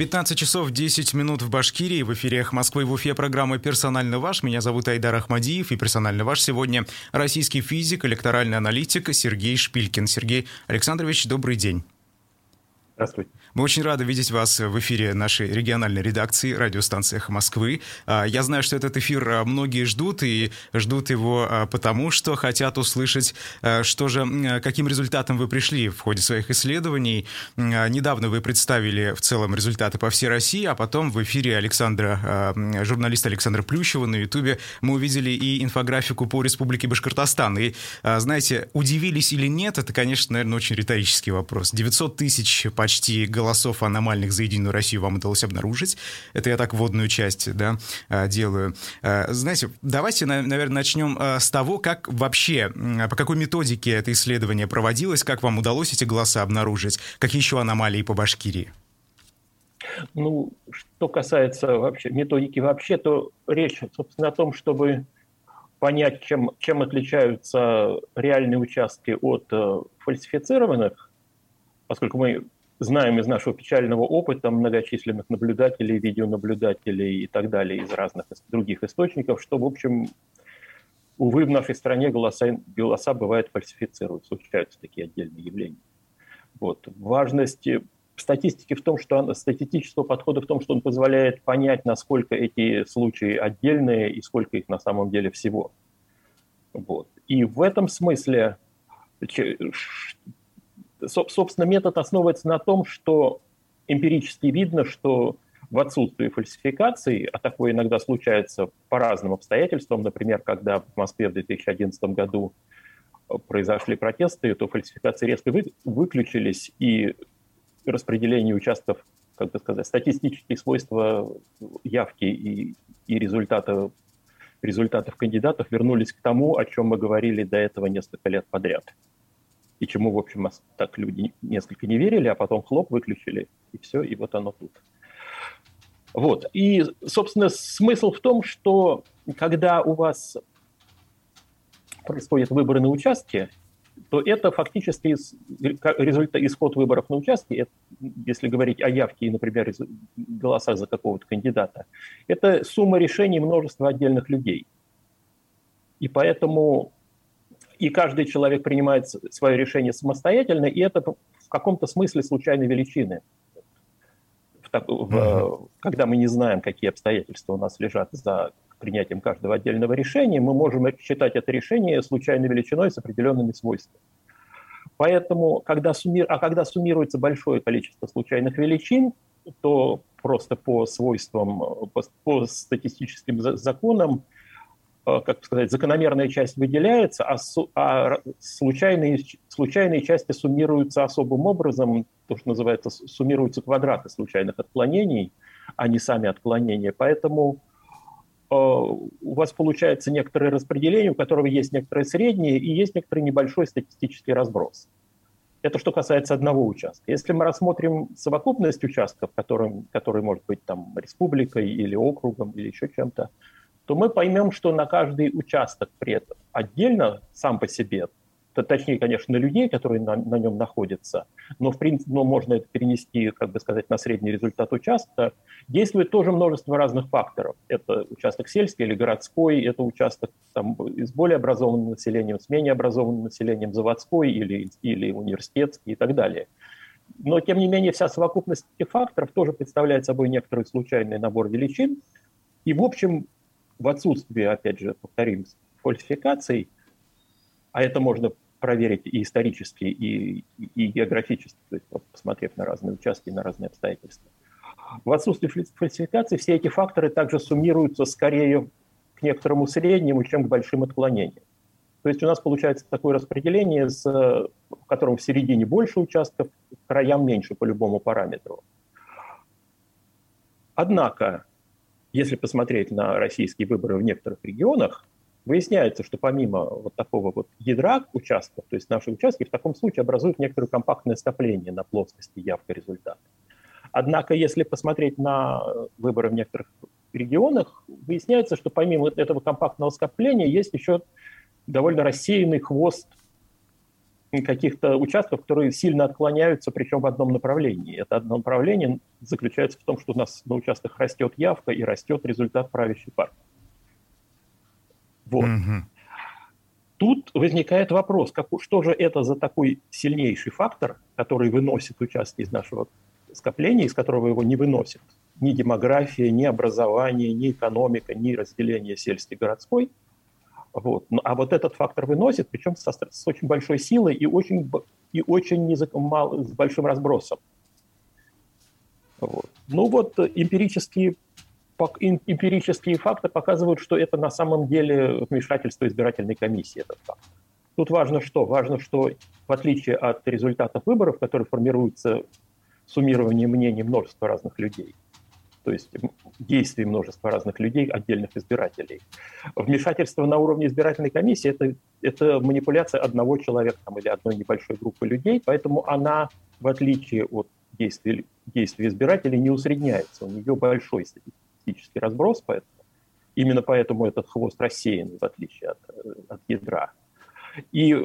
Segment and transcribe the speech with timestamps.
[0.00, 2.00] 15 часов 10 минут в Башкирии.
[2.00, 4.42] В эфире Москвы в Уфе программа «Персонально ваш».
[4.42, 5.72] Меня зовут Айдар Ахмадиев.
[5.72, 10.06] И «Персонально ваш» сегодня российский физик, электоральный аналитик Сергей Шпилькин.
[10.06, 11.84] Сергей Александрович, добрый день.
[12.94, 13.30] Здравствуйте.
[13.54, 17.80] Мы очень рады видеть вас в эфире нашей региональной редакции радиостанции «Эхо Москвы».
[18.06, 22.36] А, я знаю, что этот эфир а, многие ждут, и ждут его а, потому, что
[22.36, 23.34] хотят услышать,
[23.82, 27.26] что же, каким результатом вы пришли в ходе своих исследований.
[27.56, 32.54] Недавно вы представили в целом результаты по всей России, а потом в эфире Александра,
[32.84, 37.58] журналиста Александра Плющева на Ютубе мы увидели и инфографику по Республике Башкортостан.
[37.58, 41.72] И, знаете, удивились или нет, это, конечно, наверное, очень риторический вопрос.
[41.72, 43.39] 900 тысяч почти голосов
[43.80, 45.96] аномальных за Единую Россию вам удалось обнаружить.
[46.32, 48.74] Это я так вводную часть да, а, делаю.
[49.02, 52.70] А, знаете, давайте, наверное, начнем а, с того, как вообще,
[53.10, 58.02] по какой методике это исследование проводилось, как вам удалось эти голоса обнаружить, какие еще аномалии
[58.02, 58.72] по Башкирии?
[60.14, 65.06] Ну, что касается вообще методики вообще, то речь, собственно, о том, чтобы
[65.78, 71.10] понять, чем, чем отличаются реальные участки от э, фальсифицированных,
[71.86, 72.44] поскольку мы
[72.80, 79.40] знаем из нашего печального опыта многочисленных наблюдателей, видеонаблюдателей и так далее из разных других источников,
[79.40, 80.06] что, в общем,
[81.18, 85.76] увы, в нашей стране голоса, голоса бывают фальсифицируют, случаются такие отдельные явления.
[86.58, 86.88] Вот.
[86.96, 87.68] Важность
[88.16, 92.84] статистики в том, что он, статистического подхода в том, что он позволяет понять, насколько эти
[92.84, 95.72] случаи отдельные и сколько их на самом деле всего.
[96.72, 97.08] Вот.
[97.28, 98.56] И в этом смысле
[101.06, 103.40] собственно, метод основывается на том, что
[103.88, 105.36] эмпирически видно, что
[105.70, 111.32] в отсутствии фальсификаций, а такое иногда случается по разным обстоятельствам, например, когда в Москве в
[111.32, 112.52] 2011 году
[113.46, 117.14] произошли протесты, то фальсификации резко вы, выключились, и
[117.86, 119.04] распределение участков,
[119.36, 121.32] как бы сказать, статистические свойства
[121.84, 122.74] явки и,
[123.06, 123.90] и результата,
[124.62, 128.84] результатов кандидатов вернулись к тому, о чем мы говорили до этого несколько лет подряд
[129.80, 134.02] и чему, в общем, так люди несколько не верили, а потом хлоп выключили, и все,
[134.02, 134.70] и вот оно тут.
[136.12, 136.44] Вот.
[136.52, 139.04] И, собственно, смысл в том, что
[139.36, 140.36] когда у вас
[142.04, 143.48] происходят выборы на участке,
[144.08, 147.70] то это фактически результат, исход выборов на участке, это,
[148.26, 149.72] если говорить о явке и, например,
[150.16, 151.86] голосах за какого-то кандидата,
[152.26, 154.66] это сумма решений множества отдельных людей.
[156.00, 156.92] И поэтому
[157.80, 163.22] и каждый человек принимает свое решение самостоятельно, и это в каком-то смысле случайной величины.
[164.62, 165.68] В, в, uh-huh.
[165.80, 170.52] Когда мы не знаем, какие обстоятельства у нас лежат за принятием каждого отдельного решения, мы
[170.52, 174.00] можем считать это решение случайной величиной с определенными свойствами.
[174.98, 176.20] Поэтому, когда сумми...
[176.20, 179.14] а когда суммируется большое количество случайных величин,
[179.62, 184.39] то просто по свойствам, по, по статистическим законам Э,
[185.18, 192.36] как сказать, закономерная часть выделяется, а, су, а случайные, случайные части суммируются особым образом, то,
[192.36, 195.32] что называется, суммируются квадраты случайных отклонений,
[195.76, 196.92] а не сами отклонения.
[196.96, 197.62] Поэтому
[198.50, 203.66] э, у вас получается некоторое распределение, у которого есть некоторое среднее и есть некоторый небольшой
[203.66, 204.88] статистический разброс.
[205.62, 207.10] Это что касается одного участка.
[207.10, 212.88] Если мы рассмотрим совокупность участков, который, который может быть там республикой или округом или еще
[212.88, 213.28] чем-то,
[213.90, 218.06] то мы поймем, что на каждый участок при этом отдельно сам по себе,
[218.54, 221.26] то, точнее, конечно, на людей, которые на, на нем находятся,
[221.58, 225.32] но, в принципе, но можно это перенести, как бы сказать, на средний результат участка,
[225.66, 227.56] действует тоже множество разных факторов.
[227.66, 233.24] Это участок сельский или городской, это участок там, с более образованным населением, с менее образованным
[233.24, 236.46] населением, заводской или, или университетский и так далее.
[237.18, 242.00] Но, тем не менее, вся совокупность этих факторов тоже представляет собой некоторый случайный набор величин.
[242.64, 243.26] И, в общем,
[243.80, 245.46] в отсутствие, опять же, повторим,
[245.82, 246.68] фальсификаций,
[247.72, 248.30] а это можно
[248.60, 254.30] проверить и исторически, и, и географически, то есть посмотрев на разные участки, на разные обстоятельства.
[255.04, 258.68] В отсутствие фальсификации все эти факторы также суммируются скорее
[259.14, 261.44] к некоторому среднему, чем к большим отклонениям.
[262.02, 266.48] То есть у нас получается такое распределение, с, в котором в середине больше участков,
[266.86, 268.62] краям меньше по любому параметру.
[270.74, 271.44] Однако
[272.12, 275.06] если посмотреть на российские выборы в некоторых регионах,
[275.44, 280.02] выясняется, что помимо вот такого вот ядра участков, то есть наши участки в таком случае
[280.02, 283.18] образуют некоторое компактное скопление на плоскости явка результата.
[283.92, 285.62] Однако, если посмотреть на
[285.98, 286.68] выборы в некоторых
[287.12, 291.02] регионах, выясняется, что помимо этого компактного скопления есть еще
[291.66, 293.08] довольно рассеянный хвост
[294.30, 298.00] каких-то участков, которые сильно отклоняются, причем в одном направлении.
[298.00, 302.24] Это одно направление заключается в том, что у нас на участках растет явка и растет
[302.24, 303.36] результат правящей партии.
[305.26, 305.44] Вот.
[305.44, 305.84] Угу.
[306.98, 312.52] Тут возникает вопрос, как, что же это за такой сильнейший фактор, который выносит участки из
[312.52, 312.88] нашего
[313.32, 315.02] скопления, из которого его не выносит
[315.40, 319.90] ни демография, ни образование, ни экономика, ни разделение сельской городской–
[320.72, 321.06] вот.
[321.10, 324.70] Ну, а вот этот фактор выносит, причем со, с очень большой силой и очень,
[325.12, 327.38] и очень низок, мал, с большим разбросом.
[329.20, 329.50] Вот.
[329.68, 331.16] Ну вот эмпирические,
[331.78, 337.20] эмпирические факты показывают, что это на самом деле вмешательство избирательной комиссии, этот факт.
[337.76, 338.44] Тут важно что?
[338.44, 339.10] Важно, что
[339.46, 342.22] в отличие от результатов выборов, которые формируются
[342.86, 344.94] суммированием мнений множества разных людей,
[345.64, 345.90] то есть
[346.38, 349.00] действий множества разных людей, отдельных избирателей.
[349.54, 355.06] Вмешательство на уровне избирательной комиссии это,– это манипуляция одного человека там, или одной небольшой группы
[355.06, 356.28] людей, поэтому она,
[356.60, 357.48] в отличие от
[357.78, 360.24] действий, действий избирателей, не усредняется.
[360.24, 362.84] У нее большой статистический разброс, поэтому,
[363.34, 365.78] именно поэтому этот хвост рассеянный, в отличие от,
[366.28, 366.92] от ядра.
[367.70, 367.96] И,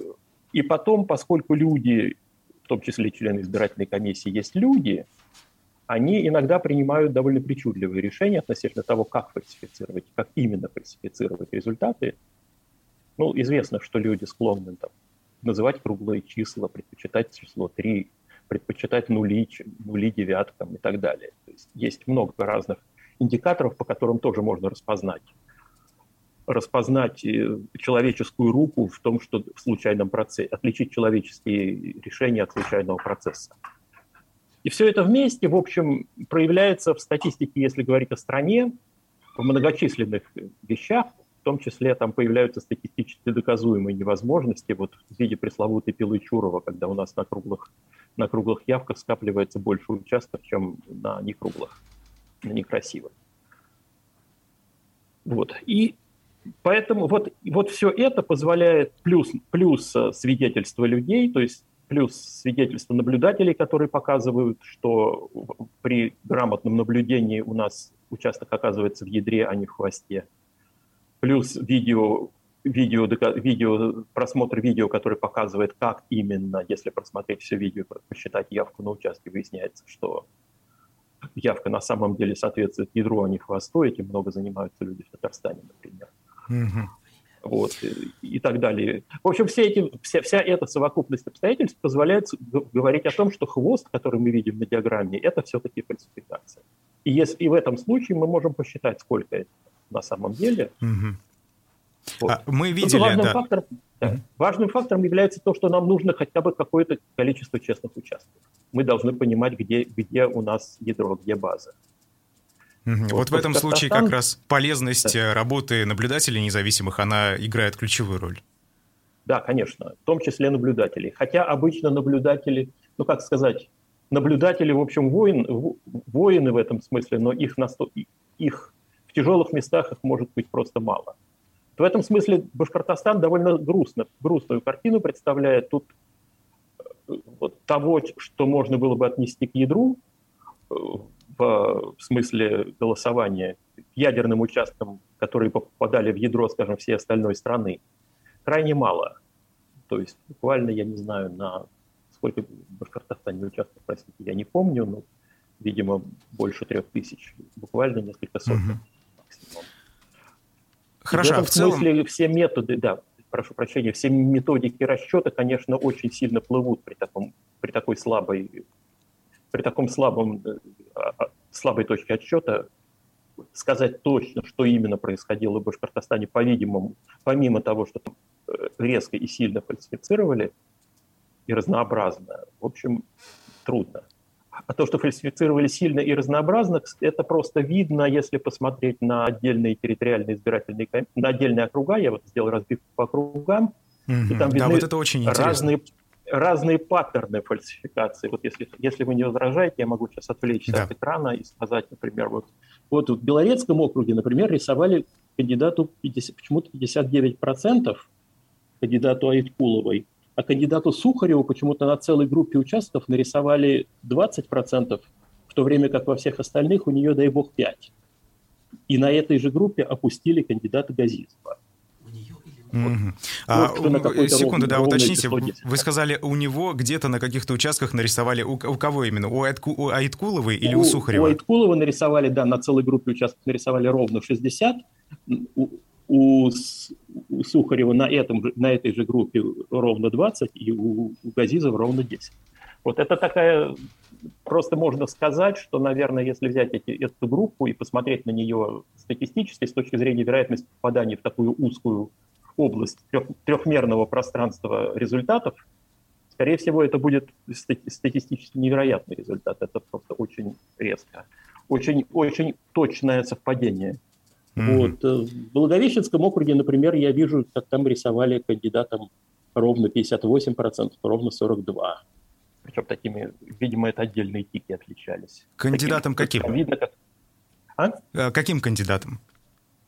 [0.51, 2.17] и потом, поскольку люди,
[2.63, 5.05] в том числе члены избирательной комиссии, есть люди–
[5.87, 12.15] они иногда принимают довольно причудливые решения относительно того, как фальсифицировать, как именно фальсифицировать результаты.
[13.17, 14.89] Ну, известно, что люди склонны там,
[15.41, 18.09] называть круглые числа, предпочитать число 3,
[18.47, 19.47] предпочитать нули,
[19.83, 21.31] нули девяткам и так далее.
[21.45, 22.79] То есть есть много разных
[23.19, 25.21] индикаторов, по которым тоже можно распознать
[26.47, 32.97] распознать э, человеческую руку в том, что в случайном процессе, отличить человеческие решения от случайного
[32.97, 33.55] процесса.
[34.65, 38.73] И все это вместе, в общем, проявляется в статистике, если говорить о стране,
[39.37, 40.23] в многочисленных
[40.67, 41.05] вещах,
[41.41, 46.87] в том числе там появляются статистически доказуемые невозможности, вот в виде пресловутой пилы Чурова, когда
[46.87, 47.71] у нас на круглых,
[48.17, 51.79] на круглых явках скапливается больше участков, чем на некруглых,
[52.41, 53.11] на некрасивых.
[55.25, 55.53] Вот.
[55.67, 55.93] И
[56.63, 63.53] поэтому вот, вот все это позволяет, плюс, плюс свидетельство людей, то есть плюс свидетельства наблюдателей,
[63.53, 65.29] которые показывают, что
[65.81, 70.27] при грамотном наблюдении у нас участок оказывается в ядре, а не в хвосте.
[71.19, 72.29] Плюс видео,
[72.63, 78.91] видео, видео, просмотр видео, который показывает, как именно, если просмотреть все видео, посчитать явку на
[78.91, 80.27] участке, выясняется, что
[81.35, 83.83] явка на самом деле соответствует ядру, а не хвосту.
[83.83, 86.09] Этим много занимаются люди в Татарстане, например.
[86.49, 87.04] Mm-hmm
[87.45, 87.71] вот,
[88.21, 89.03] и так далее.
[89.23, 92.25] В общем, все эти, вся, вся эта совокупность обстоятельств позволяет
[92.73, 96.63] говорить о том, что хвост, который мы видим на диаграмме, это все-таки фальсификация.
[97.03, 99.49] И, если, и в этом случае мы можем посчитать, сколько это
[99.91, 100.71] на самом деле.
[100.81, 101.17] Угу.
[102.21, 102.31] Вот.
[102.31, 103.31] А, мы видели, важным, да.
[103.31, 103.63] фактором,
[103.99, 104.19] да, угу.
[104.37, 108.41] важным фактором является то, что нам нужно хотя бы какое-то количество честных участков.
[108.71, 111.73] Мы должны понимать, где, где у нас ядро, где база.
[112.85, 115.31] Вот, вот в этом случае как раз полезность да.
[115.31, 118.39] Э, работы наблюдателей независимых, она играет ключевую роль.
[119.25, 121.11] Да, конечно, в том числе наблюдателей.
[121.11, 123.69] Хотя обычно наблюдатели, ну как сказать,
[124.11, 125.47] наблюдатели, в общем, воин,
[126.07, 127.67] воины в этом смысле, но их, на
[128.37, 128.73] их
[129.07, 131.15] в тяжелых местах их может быть просто мало.
[131.77, 135.69] В этом смысле Башкортостан довольно грустно, грустную картину представляет.
[135.69, 135.85] Тут
[137.09, 139.97] э, вот, того, что можно было бы отнести к ядру,
[140.69, 140.75] э,
[141.37, 143.57] в смысле голосования
[143.95, 147.79] ядерным участкам, которые попадали в ядро, скажем, всей остальной страны,
[148.43, 149.19] крайне мало.
[149.87, 151.65] То есть буквально, я не знаю, на
[152.13, 152.47] сколько в
[152.79, 155.03] Башкортостане участков, простите, я не помню, но,
[155.59, 156.01] видимо,
[156.31, 158.79] больше трех тысяч, буквально несколько сотен угу.
[159.17, 159.65] максимум.
[161.03, 161.71] Хорошо, в, этом в целом...
[161.73, 162.99] смысле все методы, да,
[163.29, 168.65] прошу прощения, все методики расчета, конечно, очень сильно плывут при, таком, при такой слабой
[169.55, 170.57] при таком слабом, э,
[170.95, 172.67] а, а, слабой точке отсчета
[173.53, 178.17] сказать точно, что именно происходило в Башкортостане, по-видимому, помимо того, что там
[178.49, 180.51] э, резко и сильно фальсифицировали
[181.47, 183.05] и разнообразно, в общем,
[183.63, 184.01] трудно.
[184.49, 190.35] А то, что фальсифицировали сильно и разнообразно, это просто видно, если посмотреть на отдельные территориальные
[190.35, 191.95] избирательные на отдельные округа.
[191.95, 193.73] Я вот сделал разбивку по округам,
[194.07, 194.33] mm-hmm.
[194.33, 195.79] и там видны да, вот это очень разные,
[196.39, 198.27] разные паттерны фальсификации.
[198.27, 200.83] Вот если, если вы не возражаете, я могу сейчас отвлечься да.
[200.83, 202.45] от экрана и сказать, например, вот,
[202.89, 205.05] вот в Белорецком округе, например, рисовали
[205.37, 207.95] кандидату 50, почему-то 59%
[208.79, 215.01] кандидату Айткуловой, а кандидату Сухареву почему-то на целой группе участков нарисовали 20%,
[215.47, 217.73] в то время как во всех остальных у нее, дай бог, 5%.
[218.87, 221.57] И на этой же группе опустили кандидата Газизова.
[222.75, 223.13] Mm-hmm.
[223.47, 225.29] а, секунду, да, уточните.
[225.29, 229.29] Вы сказали, у него где-то на каких-то участках нарисовали, у, у кого именно?
[229.29, 231.23] У, Айтку, у Айткуловой или у, у Сухарева?
[231.23, 234.75] У Айткулова нарисовали, да, на целой группе участков нарисовали ровно 60.
[235.55, 235.69] У,
[236.07, 236.49] у,
[237.29, 242.03] у Сухарева на, этом, на этой же группе ровно 20, и у, у Газизова ровно
[242.03, 242.31] 10.
[242.83, 243.75] Вот это такая,
[244.43, 249.65] просто можно сказать, что, наверное, если взять эти, эту группу и посмотреть на нее статистически
[249.65, 252.11] с точки зрения вероятности попадания в такую узкую
[252.57, 255.55] область трех, трехмерного пространства результатов,
[256.29, 259.57] скорее всего, это будет статистически невероятный результат.
[259.61, 261.25] Это просто очень резко.
[261.67, 263.99] Очень, очень точное совпадение.
[264.55, 264.77] Mm-hmm.
[264.77, 265.03] Вот.
[265.03, 269.09] Э, в Благовещенском округе, например, я вижу, как там рисовали кандидатам
[269.53, 271.95] ровно 58%, ровно 42%
[272.65, 275.45] причем такими, видимо, это отдельные тики отличались.
[275.55, 276.55] Кандидатом таким, каким?
[276.55, 276.91] Видно, как...
[277.77, 277.91] А?
[278.13, 278.31] а?
[278.31, 279.19] Каким кандидатом?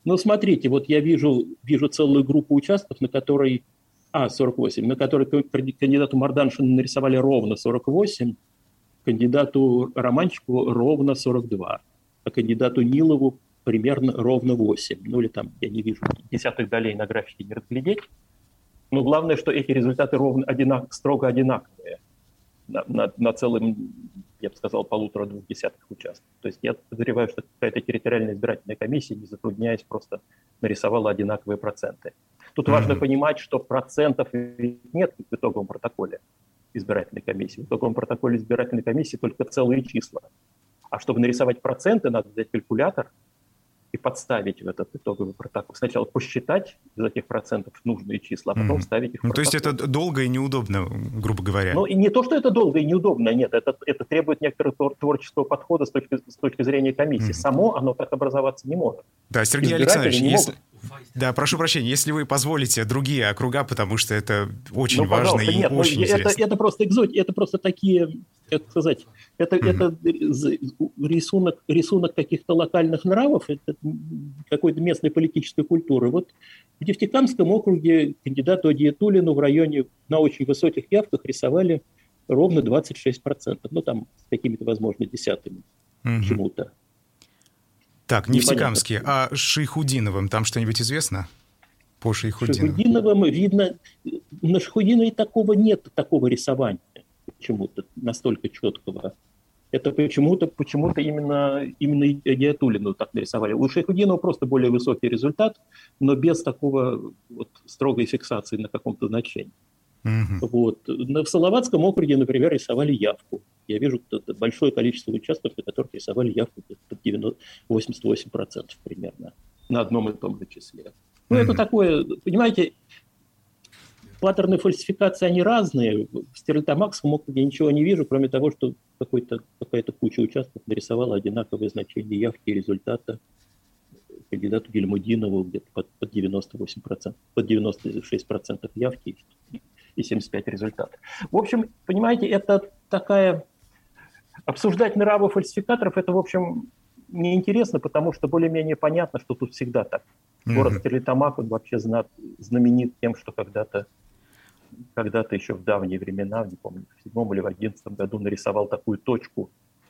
[0.07, 3.65] Ну, смотрите, вот я вижу, вижу целую группу участков, на которой...
[4.13, 8.35] А, 48, на которой кандидату Марданшину нарисовали ровно 48,
[9.03, 11.81] кандидату Романчику ровно 42,
[12.23, 14.97] а кандидату Нилову примерно ровно 8.
[15.03, 15.99] Ну или там, я не вижу
[16.31, 17.99] десятых долей на графике не разглядеть.
[18.91, 21.97] Но главное, что эти результаты ровно одинак, строго одинаковые
[22.69, 23.93] на, на, на целым,
[24.47, 26.27] я бы сказал, полутора-двух десятках участков.
[26.41, 30.21] То есть я подозреваю, что какая-то территориальная избирательная комиссия, не затрудняясь, просто
[30.61, 32.13] нарисовала одинаковые проценты.
[32.53, 32.71] Тут mm-hmm.
[32.71, 36.19] важно понимать, что процентов нет в итоговом протоколе
[36.73, 37.61] избирательной комиссии.
[37.61, 40.21] В итоговом протоколе избирательной комиссии только целые числа.
[40.89, 43.11] А чтобы нарисовать проценты, надо взять калькулятор–
[43.91, 45.75] и подставить в этот итоговый протокол.
[45.75, 48.79] Сначала посчитать из этих процентов нужные числа, а потом mm.
[48.79, 51.73] вставить их в ну, То есть это долго и неудобно, грубо говоря?
[51.73, 55.45] Ну, и не то, что это долго и неудобно, нет, это, это требует некоторого творческого
[55.45, 57.29] подхода с точки, с точки зрения комиссии.
[57.29, 57.33] Mm.
[57.33, 59.01] Само оно так образоваться не может.
[59.29, 60.55] Да, Сергей Александрович, если...
[61.15, 65.55] Да, прошу прощения, если вы позволите другие округа, потому что это очень ну, важно и
[65.55, 66.43] нет, очень это, интересно.
[66.43, 68.09] Это просто экзотика, это просто такие,
[68.49, 69.05] как сказать,
[69.37, 69.69] это, mm-hmm.
[69.69, 69.97] это
[70.97, 73.75] рисунок, рисунок каких-то локальных нравов, это
[74.49, 76.09] какой-то местной политической культуры.
[76.09, 76.29] Вот
[76.79, 81.81] в Нефтекамском округе кандидату Адиетулину в районе на очень высоких явках рисовали
[82.27, 83.59] ровно 26%.
[83.71, 85.63] Ну, там с какими-то, возможно, десятыми
[86.03, 86.19] mm-hmm.
[86.19, 86.71] почему-то.
[88.07, 88.99] Так, Нефтекамский.
[89.03, 91.27] А Шейхудиновым там что-нибудь известно?
[91.99, 92.75] По Шейхудиновым?
[92.75, 93.77] Шейхудиновым видно...
[94.41, 96.79] На Шейхудинове такого нет, такого рисования
[97.25, 99.13] почему-то настолько четкого.
[99.71, 103.53] Это почему-то почему именно, именно Гиатулину так нарисовали.
[103.53, 105.59] У Шейхудинова просто более высокий результат,
[105.99, 109.51] но без такого вот строгой фиксации на каком-то значении.
[110.03, 110.47] Угу.
[110.47, 110.87] Вот.
[110.87, 113.41] В Салаватском округе, например, рисовали явку.
[113.67, 114.01] Я вижу
[114.39, 117.39] большое количество участков, на которых рисовали явку под 90,
[117.69, 119.33] 88% примерно
[119.69, 120.93] на одном и том же числе.
[121.29, 122.73] Ну, mm это такое, понимаете,
[124.21, 126.07] паттерны фальсификации, они разные.
[126.11, 131.69] В Стерлитамакском округе я ничего не вижу, кроме того, что какая-то куча участков нарисовала одинаковые
[131.69, 133.19] значения явки и результата
[134.29, 139.17] кандидату Гельмудинову где-то под, под 98%, под 96% явки
[139.97, 140.99] и 75 результатов.
[141.31, 143.43] В общем, понимаете, это такая...
[144.45, 146.67] Обсуждать нравы фальсификаторов, это, в общем,
[147.09, 150.03] неинтересно, потому что более-менее понятно, что тут всегда так.
[150.45, 150.79] Город mm-hmm.
[150.79, 153.87] Стерлитамак, он вообще знаменит тем, что когда-то
[154.93, 158.97] когда-то еще в давние времена, не помню, в седьмом или в одиннадцатом году нарисовал такую
[158.97, 159.49] точку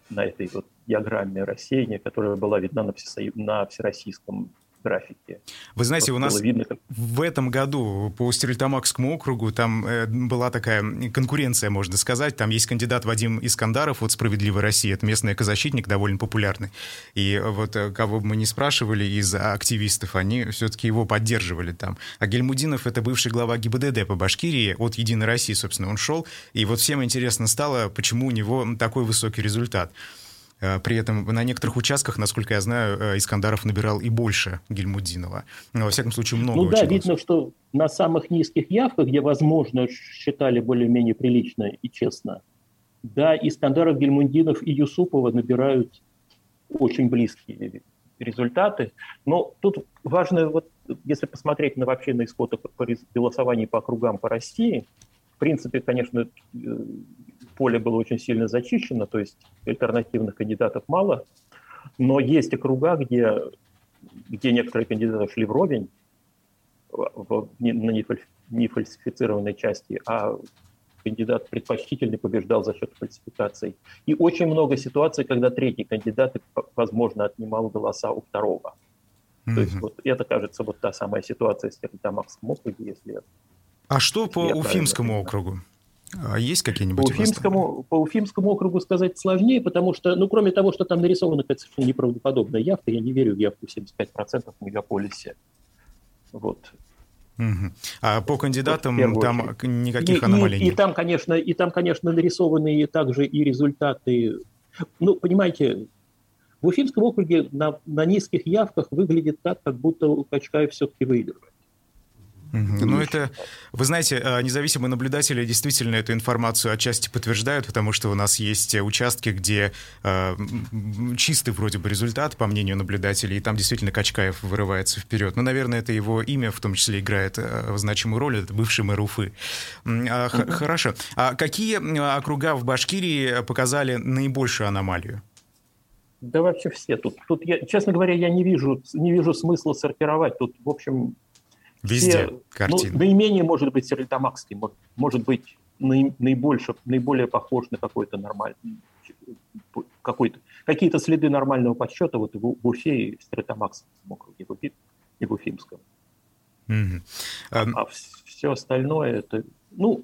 [0.09, 3.21] на этой вот диаграмме рассеяния, которая была видна на, всесо...
[3.35, 4.49] на всероссийском
[4.83, 5.39] графике.
[5.75, 6.79] Вы знаете, у нас видно, как...
[6.89, 12.35] в этом году по Стерлитамакскому округу там э, была такая конкуренция, можно сказать.
[12.35, 14.91] Там есть кандидат Вадим Искандаров от «Справедливой России».
[14.91, 16.71] Это местный экозащитник, довольно популярный.
[17.15, 21.97] И вот э, кого бы мы не спрашивали из активистов, они все-таки его поддерживали там.
[22.19, 24.75] А Гельмудинов— это бывший глава ГИБДД по Башкирии.
[24.77, 26.25] От «Единой России», собственно, он шел.
[26.53, 29.91] И вот всем интересно стало, почему у него такой высокий результат.
[30.59, 35.43] Э, при этом на некоторых участках, насколько я знаю, э, Искандаров набирал и больше Гельмудинова.
[35.73, 36.61] Но, во всяком случае, много.
[36.61, 42.41] Ну да, видно, что на самых низких явках, где, возможно, считали более-менее прилично и честно,
[43.03, 46.01] да, Искандаров, Гельмудинов и Юсупова набирают
[46.69, 47.83] очень близкие
[48.19, 48.91] результаты.
[49.25, 50.69] Но тут важно, вот,
[51.05, 52.53] если посмотреть на вообще на исход
[53.13, 54.85] голосований по округам по России,
[55.35, 56.27] в принципе, конечно, э,
[57.57, 61.25] поле было очень сильно зачищено, то есть альтернативных кандидатов мало,
[61.97, 63.41] но есть округа, где,
[64.29, 65.89] где некоторые кандидаты шли вровень
[66.89, 67.91] в, на
[68.49, 70.37] нефальсифицированной части, а
[71.03, 73.75] кандидат предпочтительный побеждал за счет фальсификаций.
[74.05, 76.35] И очень много ситуаций, когда третий кандидат,
[76.75, 78.75] возможно, отнимал голоса у второго.
[79.45, 79.55] Mm-hmm.
[79.55, 83.21] То есть вот это, кажется, вот та самая ситуация в Стерлитамакском округе, если...
[83.87, 85.61] А что по Уфимскому округу?
[86.15, 87.05] А есть какие-нибудь?
[87.05, 91.43] По Уфимскому, по Уфимскому округу сказать сложнее, потому что, ну, кроме того, что там нарисована
[91.43, 95.35] какая-то совершенно неправдоподобная явка, я не верю в явку 75% в мегаполисе.
[96.31, 96.71] Вот.
[97.37, 97.71] Угу.
[98.01, 99.63] А по кандидатам там очередь.
[99.63, 100.73] никаких и, аномалий и, нет?
[100.73, 104.39] И там, конечно, и там, конечно, нарисованы также и результаты.
[104.99, 105.87] Ну, понимаете,
[106.61, 111.53] в Уфимском округе на, на низких явках выглядит так, как будто Качкаев все-таки выигрывает.
[112.57, 113.31] Ну, это,
[113.71, 118.75] вы знаете, а, независимые наблюдатели действительно эту информацию отчасти подтверждают, потому что у нас есть
[118.75, 119.71] участки, где
[120.03, 120.35] э,
[121.17, 125.35] чистый вроде бы результат, по мнению наблюдателей, и там действительно Качкаев вырывается вперед.
[125.35, 128.99] Ну, наверное, это его имя в том числе играет э, значимую роль, это бывший мэр
[128.99, 129.33] Уфы.
[129.85, 130.93] А, х- хорошо.
[131.15, 131.77] А какие
[132.17, 135.21] округа в Башкирии показали наибольшую аномалию?
[136.21, 136.97] Да вообще все.
[136.97, 140.37] Тут, тут я, честно говоря, я не вижу, не вижу смысла сортировать.
[140.39, 141.15] Тут, в общем,
[141.89, 142.93] Везде все, картина.
[142.93, 148.77] Ну, наименее может быть Серлитамакский, может, может быть наибольше, наиболее похож на какой-то нормальный,
[150.01, 154.71] какой-то, какие-то следы нормального подсчета вот в, в Уфе и в Стритамакском округе,
[155.19, 155.79] и в Уфимском.
[156.67, 157.01] Mm-hmm.
[157.51, 157.71] Um...
[157.75, 157.85] А
[158.25, 160.03] все остальное это, ну,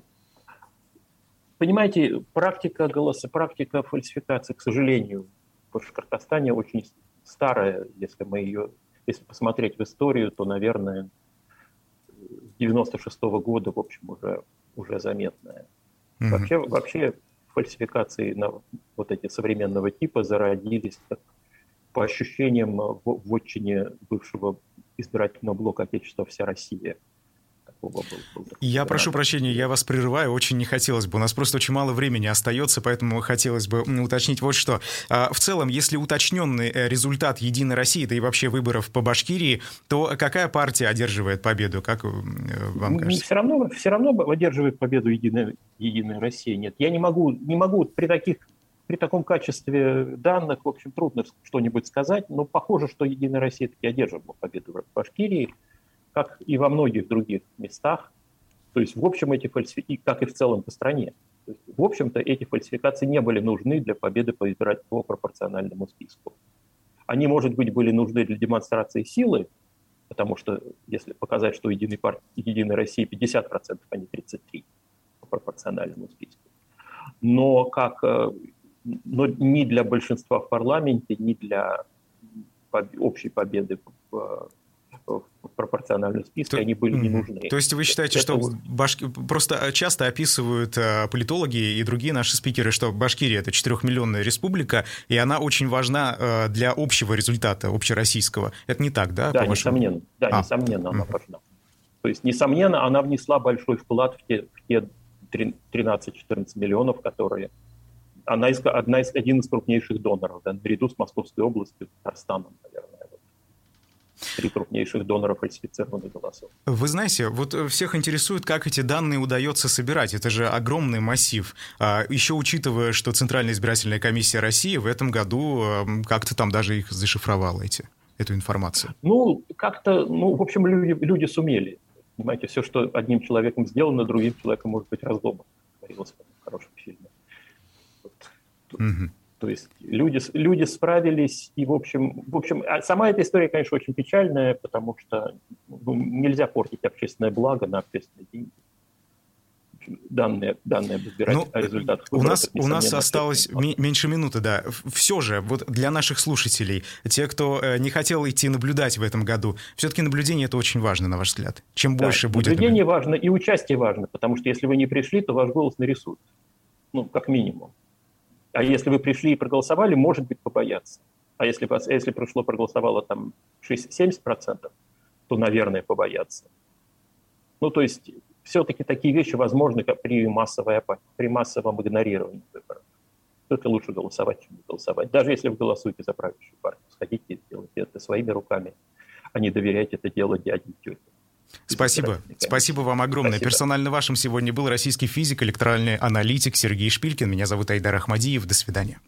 [1.57, 5.27] понимаете, практика голоса, практика фальсификации, к сожалению,
[5.69, 6.85] в Башкортостане очень
[7.23, 8.69] старая, если мы ее,
[9.07, 11.09] если посмотреть в историю, то, наверное,
[12.59, 14.41] 96 -го года, в общем, уже,
[14.75, 15.67] уже заметная.
[16.19, 16.29] Mm-hmm.
[16.29, 17.13] Вообще, вообще
[17.53, 18.61] фальсификации на
[18.95, 21.19] вот эти современного типа зародились как,
[21.91, 24.59] по ощущениям в, в отчине бывшего
[24.97, 26.97] избирательного блока Отечества «Вся Россия»
[28.61, 31.17] я прошу прощения, я вас прерываю, очень не хотелось бы.
[31.17, 34.81] У нас просто очень мало времени остается, поэтому хотелось бы уточнить вот что.
[35.09, 39.61] А, в целом, если уточненный э, результат «Единой России», да и вообще выборов по Башкирии,
[39.87, 43.25] то какая партия одерживает победу, как э, вам кажется?
[43.25, 46.55] Все равно, все равно одерживает победу «Единая, Единая Россия».
[46.55, 48.37] Нет, я не могу, не могу при таких
[48.85, 53.87] при таком качестве данных, в общем, трудно что-нибудь сказать, но похоже, что «Единая Россия» таки
[53.87, 55.53] одерживала победу в Башкирии
[56.13, 58.11] как и во многих других местах.
[58.73, 61.13] То есть, в общем, эти фальсификации, как и в целом по стране.
[61.47, 66.33] Есть, в общем-то, эти фальсификации не были нужны для победы по избирательному пропорциональному списку.
[67.05, 69.47] Они, может быть, были нужны для демонстрации силы,
[70.07, 74.63] потому что если показать, что Единой, партии, Единой России 50%, а не 33%
[75.19, 76.41] по пропорциональному списку.
[77.21, 78.31] Но, как, э,
[78.83, 81.83] но ни для большинства в парламенте, ни для
[82.97, 84.49] общей победы в в
[85.55, 87.39] пропорциональном списке, то, они были не нужны.
[87.49, 88.51] То есть вы считаете, Это что.
[88.67, 89.05] Башки...
[89.07, 94.85] просто э, часто описывают э, политологи и другие наши спикеры, что Башкирия– это четырехмиллионная республика,
[95.07, 98.51] и она очень важна э, для общего результата, общероссийского.
[98.67, 99.31] Это не так, да?
[99.31, 100.01] Да, несомненно.
[100.19, 100.39] Да, а.
[100.39, 101.39] несомненно, она важна.
[102.01, 104.83] То есть, несомненно, она внесла большой вклад в те, в те
[105.71, 107.49] 13-14 миллионов, которые...
[108.25, 112.92] Она из, одна из, один из крупнейших доноров, да, наряду с Московской областью, Татарстаном, наверное
[114.35, 116.49] три крупнейших донора фальсифицированных голосов.
[116.65, 120.13] Вы знаете, вот всех интересует, как эти данные удается собирать.
[120.13, 121.55] Это же огромный массив.
[121.79, 125.63] А еще учитывая, что Центральная избирательная комиссия России в этом году
[126.05, 128.93] как-то там даже их зашифровала, эти, эту информацию.
[129.01, 131.79] Ну, как-то, ну, в общем, люди, люди сумели.
[132.15, 135.43] Понимаете, все, что одним человеком сделано, другим человеком может быть раздобано.
[135.81, 137.07] Говорилось в хорошем фильме.
[138.03, 138.13] Вот.
[138.73, 139.11] Угу.
[139.43, 143.75] То есть люди, люди справились, и, в общем, в общем, а сама эта история, конечно,
[143.75, 145.35] очень печальная, потому что
[145.67, 148.51] ну, нельзя портить общественное благо на общественные деньги.
[150.09, 154.63] Данные, данные избирательных ну, результатах У нас, у нас осталось меньше минуты, да.
[154.85, 159.25] Все же, вот для наших слушателей, те, кто э, не хотел идти наблюдать в этом
[159.25, 161.65] году, все-таки наблюдение это очень важно, на ваш взгляд.
[161.73, 162.47] Чем да, больше будет...
[162.47, 166.19] Наблюдение важно и участие важно, потому что если вы не пришли, то ваш голос нарисуют.
[166.93, 167.73] Ну, как минимум.
[168.53, 171.01] А если вы пришли и проголосовали, может быть, побояться.
[171.37, 173.33] А если, если пришло, проголосовало там
[173.67, 174.71] 70%,
[175.27, 176.45] то, наверное, побояться.
[177.59, 178.11] Ну, то есть
[178.43, 180.81] все-таки такие вещи возможны как при, массовой,
[181.15, 182.83] при массовом игнорировании выборов.
[183.47, 185.09] Все-таки лучше голосовать, чем не голосовать.
[185.11, 188.73] Даже если вы голосуете за правящую партию, сходите и сделайте это своими руками,
[189.31, 191.01] а не доверяйте это дело дяде и тете.
[191.67, 192.21] Спасибо.
[192.39, 193.33] Спасибо вам огромное.
[193.33, 193.49] Спасибо.
[193.49, 197.29] Персонально вашим сегодня был российский физик, электоральный аналитик Сергей Шпилькин.
[197.29, 198.45] Меня зовут Айдар Ахмадиев.
[198.45, 198.99] До свидания.